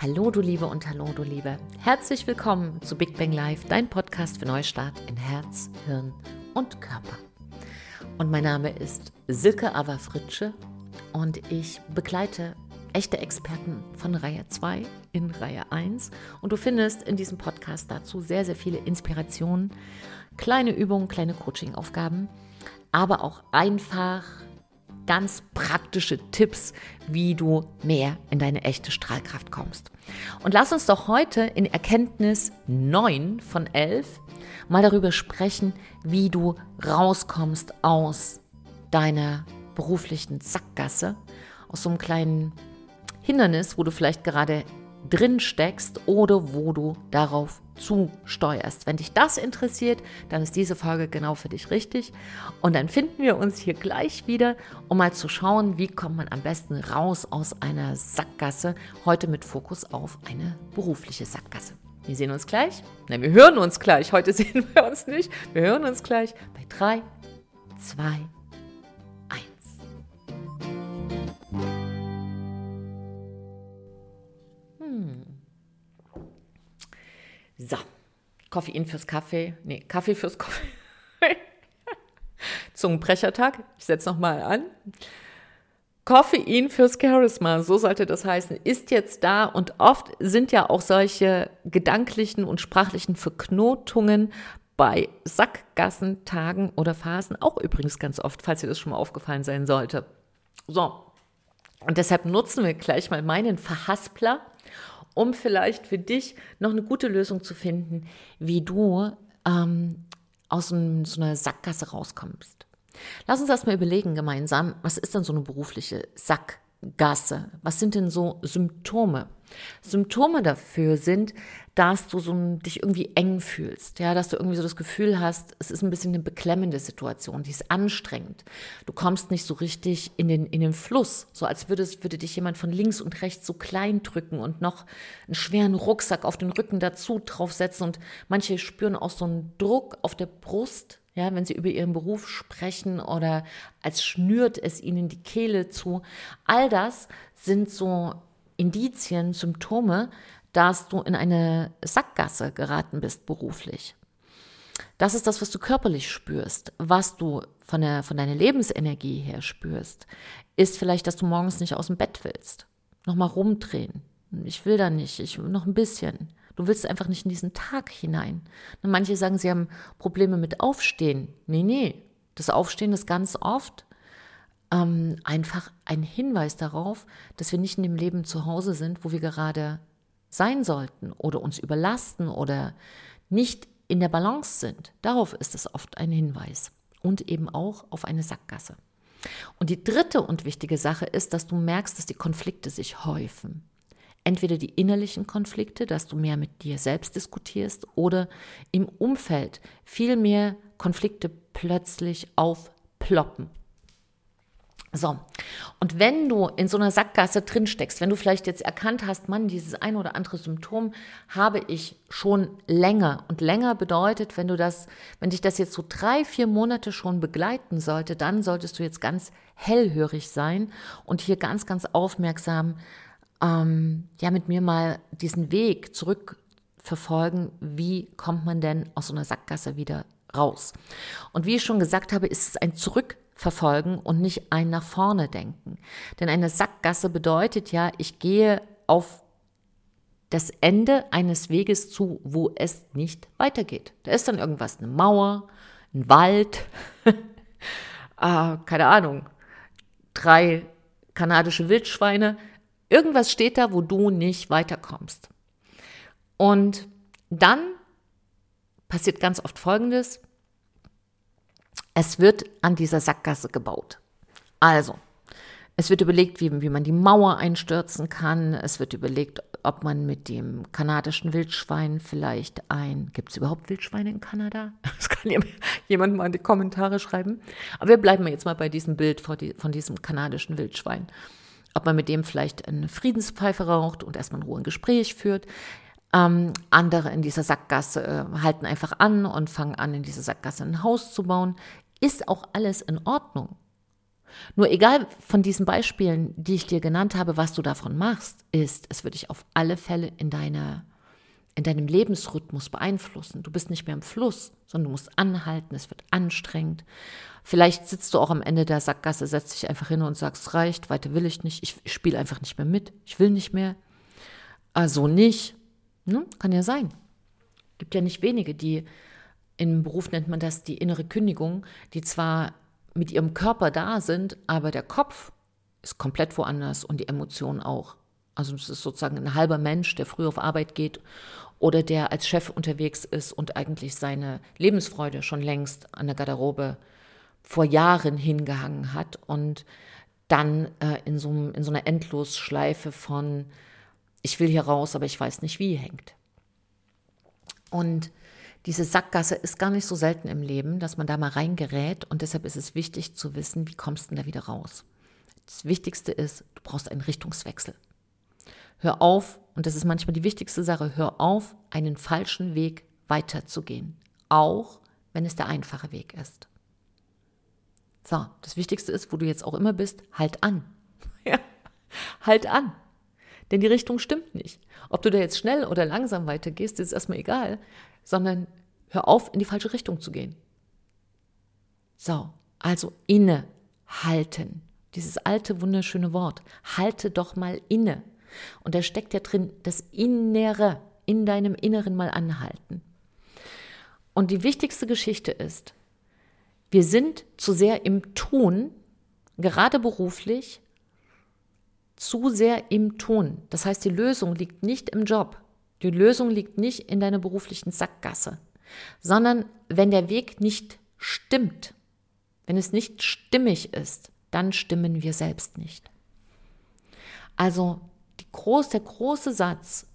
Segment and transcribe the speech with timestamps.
[0.00, 1.56] Hallo du Liebe und hallo du Liebe.
[1.80, 6.14] Herzlich willkommen zu Big Bang Live, dein Podcast für Neustart in Herz, Hirn
[6.54, 7.18] und Körper.
[8.16, 10.54] Und mein Name ist Silke Ava Fritsche
[11.12, 12.54] und ich begleite
[12.92, 16.12] echte Experten von Reihe 2 in Reihe 1
[16.42, 19.72] und du findest in diesem Podcast dazu sehr, sehr viele Inspirationen,
[20.36, 22.28] kleine Übungen, kleine Coaching-Aufgaben,
[22.92, 24.22] aber auch einfach
[25.08, 26.74] ganz praktische Tipps,
[27.08, 29.90] wie du mehr in deine echte Strahlkraft kommst.
[30.44, 34.20] Und lass uns doch heute in Erkenntnis 9 von 11
[34.68, 35.72] mal darüber sprechen,
[36.04, 38.40] wie du rauskommst aus
[38.90, 41.16] deiner beruflichen Sackgasse,
[41.68, 42.52] aus so einem kleinen
[43.22, 44.62] Hindernis, wo du vielleicht gerade
[45.08, 48.86] drin steckst oder wo du darauf zusteuerst.
[48.86, 52.12] Wenn dich das interessiert, dann ist diese Folge genau für dich richtig.
[52.60, 54.56] Und dann finden wir uns hier gleich wieder,
[54.88, 58.74] um mal zu schauen, wie kommt man am besten raus aus einer Sackgasse.
[59.04, 61.74] Heute mit Fokus auf eine berufliche Sackgasse.
[62.04, 62.82] Wir sehen uns gleich.
[63.08, 64.12] Nein, wir hören uns gleich.
[64.12, 65.30] Heute sehen wir uns nicht.
[65.52, 67.02] Wir hören uns gleich bei 3,
[67.80, 68.37] 2, 1.
[77.58, 77.76] So,
[78.50, 79.54] Koffein fürs Kaffee.
[79.64, 80.66] Nee, Kaffee fürs Kaffee.
[82.74, 83.58] Zungenbrechertag.
[83.78, 84.62] Ich setze nochmal an.
[86.04, 90.80] Koffein fürs Charisma, so sollte das heißen, ist jetzt da und oft sind ja auch
[90.80, 94.32] solche gedanklichen und sprachlichen Verknotungen
[94.78, 99.66] bei Sackgassentagen oder Phasen auch übrigens ganz oft, falls dir das schon mal aufgefallen sein
[99.66, 100.06] sollte.
[100.66, 101.04] So,
[101.80, 104.40] und deshalb nutzen wir gleich mal meinen Verhaspler
[105.14, 108.06] um vielleicht für dich noch eine gute Lösung zu finden,
[108.38, 109.10] wie du
[109.46, 110.04] ähm,
[110.48, 112.66] aus so einer Sackgasse rauskommst.
[113.26, 117.50] Lass uns erstmal überlegen gemeinsam, was ist denn so eine berufliche Sackgasse?
[117.62, 119.28] Was sind denn so Symptome?
[119.82, 121.34] Symptome dafür sind,
[121.78, 125.54] dass du so dich irgendwie eng fühlst, ja, dass du irgendwie so das Gefühl hast,
[125.60, 128.44] es ist ein bisschen eine beklemmende Situation, die ist anstrengend.
[128.84, 132.34] Du kommst nicht so richtig in den, in den Fluss, so als würde, würde dich
[132.34, 134.86] jemand von links und rechts so klein drücken und noch
[135.28, 139.98] einen schweren Rucksack auf den Rücken dazu draufsetzen und manche spüren auch so einen Druck
[140.02, 143.44] auf der Brust, ja, wenn sie über ihren Beruf sprechen oder
[143.82, 146.02] als schnürt es ihnen die Kehle zu.
[146.44, 148.14] All das sind so
[148.58, 150.10] Indizien, Symptome,
[150.52, 153.94] dass du in eine Sackgasse geraten bist beruflich.
[154.98, 159.42] Das ist das, was du körperlich spürst, was du von, der, von deiner Lebensenergie her
[159.42, 160.06] spürst,
[160.56, 162.66] ist vielleicht, dass du morgens nicht aus dem Bett willst.
[163.06, 164.02] Nochmal rumdrehen.
[164.44, 166.28] Ich will da nicht, ich will noch ein bisschen.
[166.56, 168.42] Du willst einfach nicht in diesen Tag hinein.
[168.82, 171.32] Und manche sagen, sie haben Probleme mit Aufstehen.
[171.46, 172.02] Nee, nee.
[172.34, 173.86] Das Aufstehen ist ganz oft
[174.70, 177.06] ähm, einfach ein Hinweis darauf,
[177.36, 179.80] dass wir nicht in dem Leben zu Hause sind, wo wir gerade
[180.30, 182.74] sein sollten oder uns überlasten oder
[183.30, 184.92] nicht in der Balance sind.
[185.02, 188.76] Darauf ist es oft ein Hinweis und eben auch auf eine Sackgasse.
[189.58, 193.64] Und die dritte und wichtige Sache ist, dass du merkst, dass die Konflikte sich häufen.
[194.22, 198.28] Entweder die innerlichen Konflikte, dass du mehr mit dir selbst diskutierst oder
[198.70, 203.48] im Umfeld viel mehr Konflikte plötzlich aufploppen.
[204.98, 205.16] So,
[205.78, 209.28] und wenn du in so einer Sackgasse drin steckst, wenn du vielleicht jetzt erkannt hast,
[209.28, 210.92] Mann, dieses ein oder andere Symptom
[211.28, 213.24] habe ich schon länger.
[213.28, 214.88] Und länger bedeutet, wenn du das,
[215.20, 219.00] wenn dich das jetzt so drei, vier Monate schon begleiten sollte, dann solltest du jetzt
[219.00, 220.72] ganz hellhörig sein
[221.04, 222.74] und hier ganz, ganz aufmerksam,
[223.40, 227.52] ähm, ja, mit mir mal diesen Weg zurückverfolgen.
[227.60, 230.04] Wie kommt man denn aus so einer Sackgasse wieder
[230.36, 230.72] raus?
[231.32, 234.82] Und wie ich schon gesagt habe, ist es ein Zurück verfolgen und nicht ein nach
[234.82, 235.78] vorne denken.
[236.18, 239.22] Denn eine Sackgasse bedeutet ja, ich gehe auf
[240.28, 243.92] das Ende eines Weges zu, wo es nicht weitergeht.
[244.02, 245.46] Da ist dann irgendwas, eine Mauer,
[245.94, 246.66] ein Wald,
[248.16, 249.28] ah, keine Ahnung,
[250.14, 250.66] drei
[251.14, 252.36] kanadische Wildschweine.
[252.88, 255.28] Irgendwas steht da, wo du nicht weiterkommst.
[256.36, 256.88] Und
[257.30, 257.60] dann
[258.88, 260.20] passiert ganz oft Folgendes.
[262.00, 263.98] Es wird an dieser Sackgasse gebaut.
[264.60, 264.94] Also,
[265.76, 268.54] es wird überlegt, wie, wie man die Mauer einstürzen kann.
[268.54, 273.10] Es wird überlegt, ob man mit dem kanadischen Wildschwein vielleicht ein.
[273.14, 274.74] Gibt es überhaupt Wildschweine in Kanada?
[274.96, 275.32] Das kann
[275.88, 277.40] jemand mal in die Kommentare schreiben.
[277.80, 281.08] Aber wir bleiben jetzt mal bei diesem Bild von diesem kanadischen Wildschwein.
[281.74, 285.46] Ob man mit dem vielleicht eine Friedenspfeife raucht und erstmal in Ruhe ein Gespräch führt.
[286.12, 290.62] Ähm, andere in dieser Sackgasse äh, halten einfach an und fangen an, in dieser Sackgasse
[290.62, 291.56] ein Haus zu bauen
[292.00, 293.56] ist auch alles in Ordnung.
[294.56, 298.86] Nur egal von diesen Beispielen, die ich dir genannt habe, was du davon machst, ist,
[298.90, 300.84] es wird dich auf alle Fälle in deiner
[301.58, 303.42] in deinem Lebensrhythmus beeinflussen.
[303.42, 306.84] Du bist nicht mehr im Fluss, sondern du musst anhalten, es wird anstrengend.
[307.42, 310.88] Vielleicht sitzt du auch am Ende der Sackgasse, setzt dich einfach hin und sagst, reicht,
[310.88, 313.74] weiter will ich nicht, ich, spiele einfach nicht mehr mit, ich will nicht mehr.
[314.72, 315.56] Also nicht.
[316.04, 316.26] Ne?
[316.38, 316.90] Kann ja sein.
[317.78, 318.84] Gibt ja nicht wenige, die
[319.58, 322.54] im Beruf nennt man das die innere Kündigung, die zwar
[322.94, 325.32] mit ihrem Körper da sind, aber der Kopf
[325.82, 327.96] ist komplett woanders und die Emotionen auch.
[328.34, 331.00] Also es ist sozusagen ein halber Mensch, der früh auf Arbeit geht
[331.58, 336.76] oder der als Chef unterwegs ist und eigentlich seine Lebensfreude schon längst an der Garderobe
[337.42, 339.64] vor Jahren hingehangen hat und
[340.28, 343.46] dann äh, in, so, in so einer Endlosschleife von
[344.22, 346.14] ich will hier raus, aber ich weiß nicht wie hängt.
[347.70, 348.10] Und
[348.68, 352.20] diese Sackgasse ist gar nicht so selten im Leben, dass man da mal reingerät und
[352.20, 354.84] deshalb ist es wichtig zu wissen, wie kommst du denn da wieder raus.
[355.46, 357.74] Das Wichtigste ist, du brauchst einen Richtungswechsel.
[358.76, 363.96] Hör auf, und das ist manchmal die wichtigste Sache, hör auf, einen falschen Weg weiterzugehen,
[364.28, 364.80] auch
[365.14, 366.46] wenn es der einfache Weg ist.
[368.04, 370.62] So, das Wichtigste ist, wo du jetzt auch immer bist, halt an.
[371.24, 371.40] Ja,
[372.20, 372.72] halt an.
[373.50, 374.60] Denn die Richtung stimmt nicht.
[374.90, 377.58] Ob du da jetzt schnell oder langsam weitergehst, ist erstmal egal,
[378.04, 378.46] sondern
[378.90, 380.34] hör auf, in die falsche Richtung zu gehen.
[381.96, 384.62] So, also innehalten.
[384.94, 386.42] Dieses alte, wunderschöne Wort.
[386.76, 388.02] Halte doch mal inne.
[388.64, 392.82] Und da steckt ja drin das Innere, in deinem Inneren mal anhalten.
[394.14, 395.74] Und die wichtigste Geschichte ist,
[396.70, 398.72] wir sind zu sehr im Tun,
[399.38, 400.60] gerade beruflich,
[401.96, 403.38] zu sehr im Tun.
[403.50, 405.40] Das heißt, die Lösung liegt nicht im Job.
[405.82, 408.38] Die Lösung liegt nicht in deiner beruflichen Sackgasse,
[409.00, 411.74] sondern wenn der Weg nicht stimmt,
[412.46, 415.90] wenn es nicht stimmig ist, dann stimmen wir selbst nicht.
[417.36, 417.80] Also
[418.32, 419.86] groß, der große Satz,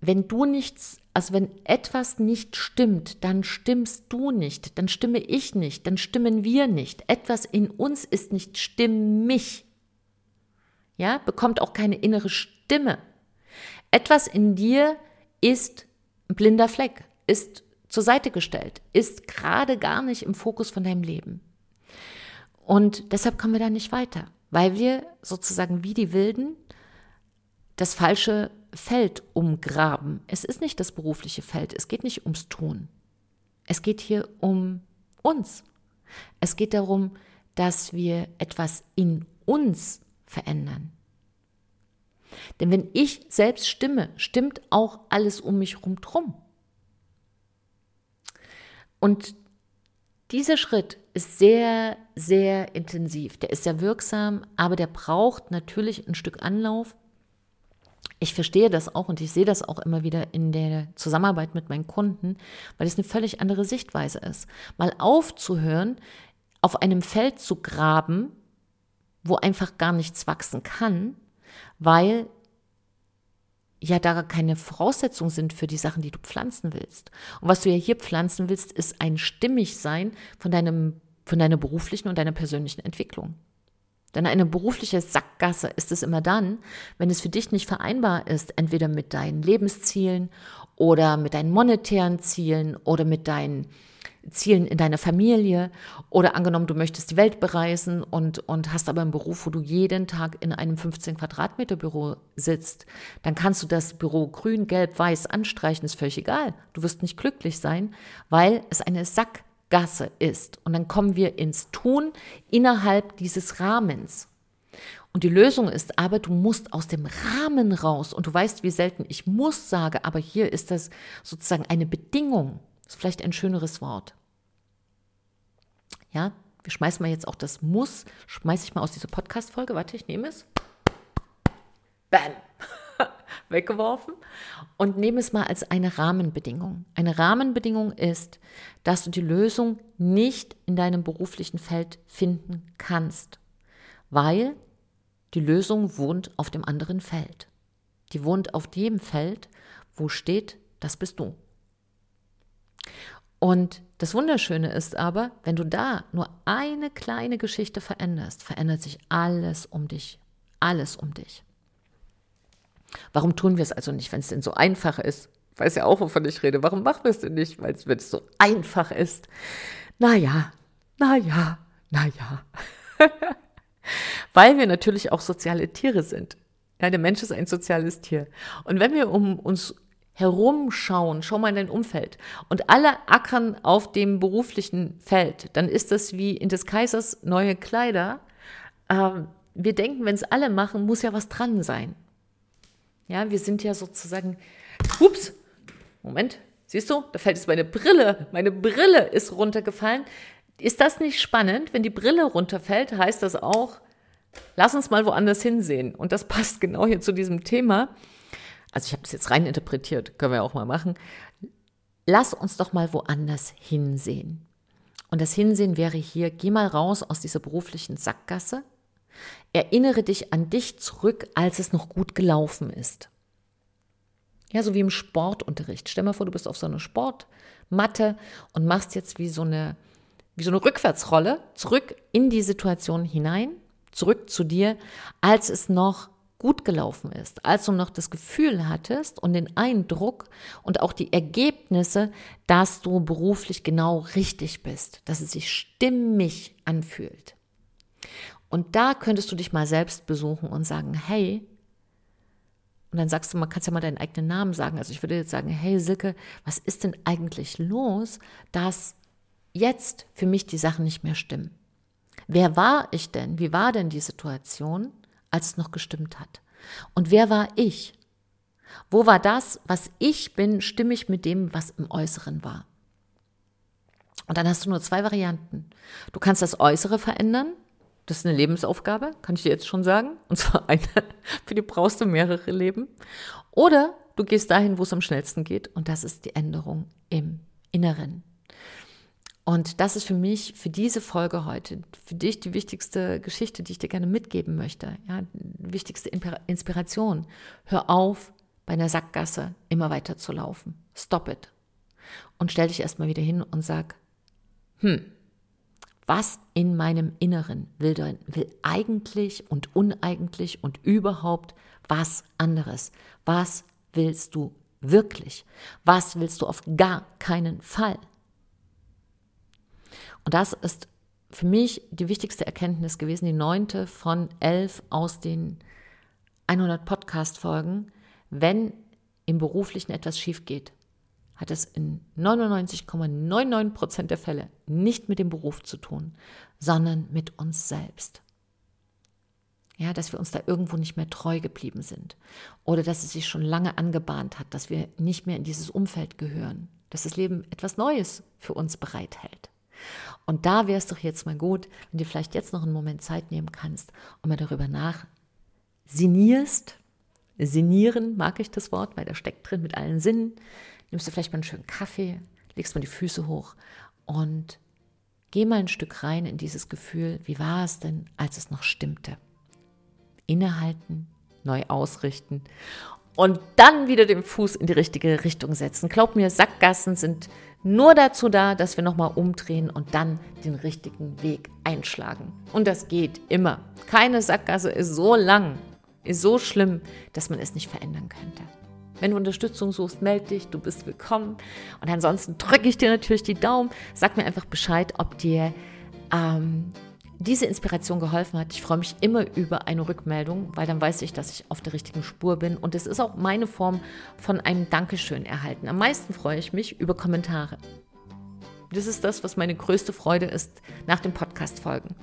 [0.00, 5.54] wenn du nichts, also wenn etwas nicht stimmt, dann stimmst du nicht, dann stimme ich
[5.54, 7.04] nicht, dann stimmen wir nicht.
[7.06, 9.64] Etwas in uns ist nicht stimmig.
[10.96, 12.98] Ja, bekommt auch keine innere Stimme.
[13.90, 14.96] Etwas in dir
[15.40, 15.86] ist
[16.28, 21.40] blinder Fleck, ist zur Seite gestellt, ist gerade gar nicht im Fokus von deinem Leben.
[22.64, 26.54] Und deshalb kommen wir da nicht weiter weil wir sozusagen wie die Wilden
[27.74, 30.20] das falsche Feld umgraben.
[30.28, 32.86] Es ist nicht das berufliche Feld, es geht nicht ums Tun.
[33.66, 34.80] Es geht hier um
[35.22, 35.64] uns.
[36.38, 37.16] Es geht darum,
[37.56, 40.92] dass wir etwas in uns verändern.
[42.60, 46.34] Denn wenn ich selbst stimme, stimmt auch alles um mich herum drum.
[49.00, 49.34] Und
[50.30, 53.36] dieser Schritt ist sehr, sehr intensiv.
[53.36, 56.96] Der ist sehr wirksam, aber der braucht natürlich ein Stück Anlauf.
[58.18, 61.68] Ich verstehe das auch und ich sehe das auch immer wieder in der Zusammenarbeit mit
[61.68, 62.38] meinen Kunden,
[62.78, 64.48] weil es eine völlig andere Sichtweise ist.
[64.78, 65.96] Mal aufzuhören,
[66.62, 68.32] auf einem Feld zu graben,
[69.22, 71.16] wo einfach gar nichts wachsen kann,
[71.84, 72.26] weil
[73.80, 77.10] ja da keine Voraussetzungen sind für die Sachen, die du pflanzen willst.
[77.40, 82.08] Und was du ja hier pflanzen willst, ist ein Stimmigsein von deinem, von deiner beruflichen
[82.08, 83.34] und deiner persönlichen Entwicklung.
[84.14, 86.58] Denn eine berufliche Sackgasse ist es immer dann,
[86.98, 90.30] wenn es für dich nicht vereinbar ist, entweder mit deinen Lebenszielen
[90.76, 93.66] oder mit deinen monetären Zielen oder mit deinen
[94.30, 95.70] Zielen in deiner Familie
[96.10, 99.60] oder angenommen, du möchtest die Welt bereisen und, und hast aber einen Beruf, wo du
[99.60, 102.86] jeden Tag in einem 15 Quadratmeter Büro sitzt,
[103.22, 106.54] dann kannst du das Büro grün, gelb, weiß anstreichen, ist völlig egal.
[106.72, 107.94] Du wirst nicht glücklich sein,
[108.28, 110.58] weil es eine Sackgasse ist.
[110.64, 112.12] Und dann kommen wir ins Tun
[112.50, 114.28] innerhalb dieses Rahmens.
[115.12, 118.12] Und die Lösung ist aber, du musst aus dem Rahmen raus.
[118.12, 120.90] Und du weißt, wie selten ich muss sage, aber hier ist das
[121.22, 122.58] sozusagen eine Bedingung.
[122.94, 124.14] Ist vielleicht ein schöneres Wort.
[126.12, 126.30] Ja,
[126.62, 129.74] wir schmeißen mal jetzt auch das Muss, schmeiße ich mal aus dieser Podcast-Folge.
[129.74, 130.46] Warte, ich nehme es.
[132.08, 132.30] Bam!
[133.48, 134.14] Weggeworfen
[134.76, 136.84] und nehme es mal als eine Rahmenbedingung.
[136.94, 138.38] Eine Rahmenbedingung ist,
[138.84, 143.40] dass du die Lösung nicht in deinem beruflichen Feld finden kannst,
[144.10, 144.54] weil
[145.34, 147.48] die Lösung wohnt auf dem anderen Feld.
[148.12, 149.48] Die wohnt auf dem Feld,
[149.96, 151.34] wo steht, das bist du.
[153.44, 158.98] Und das Wunderschöne ist aber, wenn du da nur eine kleine Geschichte veränderst, verändert sich
[159.10, 160.18] alles um dich.
[160.60, 161.44] Alles um dich.
[163.12, 165.28] Warum tun wir es also nicht, wenn es denn so einfach ist?
[165.52, 166.62] Ich weiß ja auch, wovon ich rede.
[166.62, 167.60] Warum machen wir es denn nicht?
[167.60, 169.28] Weil es, so einfach ist.
[169.98, 170.50] Naja,
[170.98, 171.58] naja,
[171.90, 172.46] Naja,
[174.32, 176.38] weil wir natürlich auch soziale Tiere sind.
[176.80, 178.26] Ja, der Mensch ist ein soziales Tier.
[178.64, 179.74] Und wenn wir um uns
[180.14, 182.18] herumschauen, schau mal in dein Umfeld
[182.48, 187.56] und alle ackern auf dem beruflichen Feld, dann ist das wie in des Kaisers neue
[187.56, 188.20] Kleider.
[188.88, 191.96] Ähm, wir denken, wenn es alle machen, muss ja was dran sein.
[193.08, 194.36] Ja, wir sind ja sozusagen,
[195.00, 195.32] ups,
[196.02, 200.04] Moment, siehst du, da fällt jetzt meine Brille, meine Brille ist runtergefallen.
[200.58, 201.72] Ist das nicht spannend?
[201.72, 203.80] Wenn die Brille runterfällt, heißt das auch,
[204.54, 205.94] lass uns mal woanders hinsehen.
[205.94, 207.88] Und das passt genau hier zu diesem Thema
[208.74, 210.94] also ich habe das jetzt rein interpretiert, können wir auch mal machen.
[212.06, 214.44] Lass uns doch mal woanders hinsehen.
[215.10, 218.64] Und das Hinsehen wäre hier, geh mal raus aus dieser beruflichen Sackgasse.
[219.52, 223.10] Erinnere dich an dich zurück, als es noch gut gelaufen ist.
[224.52, 225.88] Ja, so wie im Sportunterricht.
[225.88, 228.18] Stell mal vor, du bist auf so einer Sportmatte
[228.54, 229.76] und machst jetzt wie so eine,
[230.34, 233.52] wie so eine Rückwärtsrolle zurück in die Situation hinein,
[233.92, 234.76] zurück zu dir,
[235.20, 236.08] als es noch
[236.44, 240.26] gut gelaufen ist, als du noch das Gefühl hattest und den Eindruck
[240.62, 242.12] und auch die Ergebnisse,
[242.46, 247.34] dass du beruflich genau richtig bist, dass es sich stimmig anfühlt.
[248.50, 251.48] Und da könntest du dich mal selbst besuchen und sagen, hey,
[252.92, 254.76] und dann sagst du, man kannst ja mal deinen eigenen Namen sagen.
[254.76, 258.18] Also ich würde jetzt sagen, hey Silke, was ist denn eigentlich los,
[258.52, 258.96] dass
[259.54, 261.52] jetzt für mich die Sachen nicht mehr stimmen?
[262.26, 263.38] Wer war ich denn?
[263.38, 264.92] Wie war denn die Situation?
[265.34, 266.40] Als es noch gestimmt hat.
[266.94, 267.92] Und wer war ich?
[268.88, 272.66] Wo war das, was ich bin, stimmig mit dem, was im Äußeren war?
[274.28, 275.68] Und dann hast du nur zwei Varianten.
[276.12, 277.52] Du kannst das Äußere verändern.
[278.06, 280.16] Das ist eine Lebensaufgabe, kann ich dir jetzt schon sagen.
[280.28, 280.82] Und zwar eine,
[281.46, 282.86] für die brauchst du mehrere Leben.
[283.50, 285.74] Oder du gehst dahin, wo es am schnellsten geht.
[285.74, 287.40] Und das ist die Änderung im
[287.72, 288.22] Inneren.
[289.44, 293.72] Und das ist für mich, für diese Folge heute, für dich die wichtigste Geschichte, die
[293.72, 294.96] ich dir gerne mitgeben möchte.
[295.06, 296.10] Ja, wichtigste
[296.46, 297.26] Inspiration.
[297.64, 298.32] Hör auf,
[298.64, 300.74] bei einer Sackgasse immer weiter zu laufen.
[300.94, 301.52] Stop it.
[302.38, 303.96] Und stell dich erstmal wieder hin und sag,
[304.78, 305.04] hm,
[306.06, 311.54] was in meinem Inneren will, will eigentlich und uneigentlich und überhaupt
[311.88, 312.92] was anderes?
[313.24, 315.44] Was willst du wirklich?
[315.84, 317.98] Was willst du auf gar keinen Fall?
[320.24, 320.88] Und das ist
[321.30, 325.58] für mich die wichtigste Erkenntnis gewesen, die neunte von elf aus den
[326.46, 327.90] 100 Podcast-Folgen.
[328.30, 328.72] Wenn
[329.26, 330.72] im Beruflichen etwas schief geht,
[331.34, 336.14] hat es in 99,99 Prozent der Fälle nicht mit dem Beruf zu tun,
[336.58, 338.22] sondern mit uns selbst.
[339.76, 342.16] Ja, dass wir uns da irgendwo nicht mehr treu geblieben sind
[342.62, 346.16] oder dass es sich schon lange angebahnt hat, dass wir nicht mehr in dieses Umfeld
[346.16, 349.50] gehören, dass das Leben etwas Neues für uns bereithält.
[350.26, 353.02] Und da wäre es doch jetzt mal gut, wenn du vielleicht jetzt noch einen Moment
[353.02, 355.06] Zeit nehmen kannst und mal darüber nach
[355.86, 356.76] sinnierst.
[357.38, 360.34] Sinnieren mag ich das Wort, weil da steckt drin mit allen Sinnen.
[360.90, 362.20] Nimmst du vielleicht mal einen schönen Kaffee,
[362.54, 363.54] legst mal die Füße hoch
[364.06, 364.58] und
[365.30, 368.62] geh mal ein Stück rein in dieses Gefühl, wie war es denn, als es noch
[368.62, 369.18] stimmte.
[370.26, 371.08] Innehalten,
[371.42, 372.42] neu ausrichten
[373.16, 375.88] und dann wieder den Fuß in die richtige Richtung setzen.
[375.88, 377.28] Glaub mir, Sackgassen sind
[377.64, 382.32] nur dazu da, dass wir nochmal umdrehen und dann den richtigen Weg einschlagen.
[382.52, 383.58] Und das geht immer.
[383.86, 385.58] Keine Sackgasse ist so lang,
[386.04, 386.82] ist so schlimm,
[387.14, 388.42] dass man es nicht verändern könnte.
[389.00, 391.36] Wenn du Unterstützung suchst, melde dich, du bist willkommen.
[391.80, 393.70] Und ansonsten drücke ich dir natürlich die Daumen.
[393.94, 395.52] Sag mir einfach Bescheid, ob dir
[396.12, 396.72] ähm,
[397.18, 398.52] diese Inspiration geholfen hat.
[398.52, 401.72] Ich freue mich immer über eine Rückmeldung, weil dann weiß ich, dass ich auf der
[401.72, 402.56] richtigen Spur bin.
[402.56, 403.80] Und es ist auch meine Form
[404.16, 405.68] von einem Dankeschön erhalten.
[405.68, 407.58] Am meisten freue ich mich über Kommentare.
[408.72, 411.94] Das ist das, was meine größte Freude ist nach den Podcast-Folgen.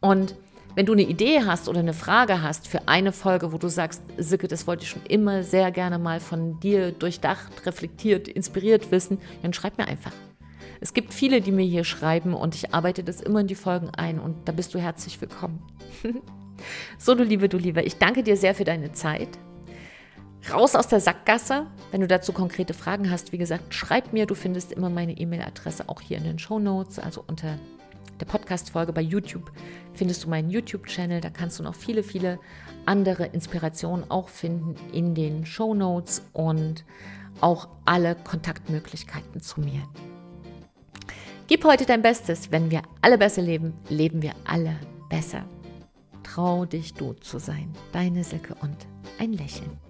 [0.00, 0.36] Und
[0.76, 4.02] wenn du eine Idee hast oder eine Frage hast für eine Folge, wo du sagst,
[4.16, 9.18] Sicke, das wollte ich schon immer sehr gerne mal von dir durchdacht, reflektiert, inspiriert wissen,
[9.42, 10.12] dann schreib mir einfach.
[10.80, 13.90] Es gibt viele, die mir hier schreiben und ich arbeite das immer in die Folgen
[13.90, 15.62] ein und da bist du herzlich willkommen.
[16.98, 19.28] so, du Liebe, du Liebe, ich danke dir sehr für deine Zeit.
[20.52, 21.66] Raus aus der Sackgasse.
[21.90, 24.26] Wenn du dazu konkrete Fragen hast, wie gesagt, schreib mir.
[24.26, 27.58] Du findest immer meine E-Mail-Adresse auch hier in den Show Notes, also unter
[28.20, 29.50] der Podcast-Folge bei YouTube
[29.94, 31.20] findest du meinen YouTube-Channel.
[31.20, 32.38] Da kannst du noch viele, viele
[32.86, 36.84] andere Inspirationen auch finden in den Show Notes und
[37.40, 39.82] auch alle Kontaktmöglichkeiten zu mir.
[41.46, 42.50] Gib heute dein Bestes.
[42.50, 44.76] Wenn wir alle besser leben, leben wir alle
[45.10, 45.44] besser.
[46.22, 47.70] Trau dich, du zu sein.
[47.92, 48.76] Deine Silke und
[49.18, 49.83] ein Lächeln.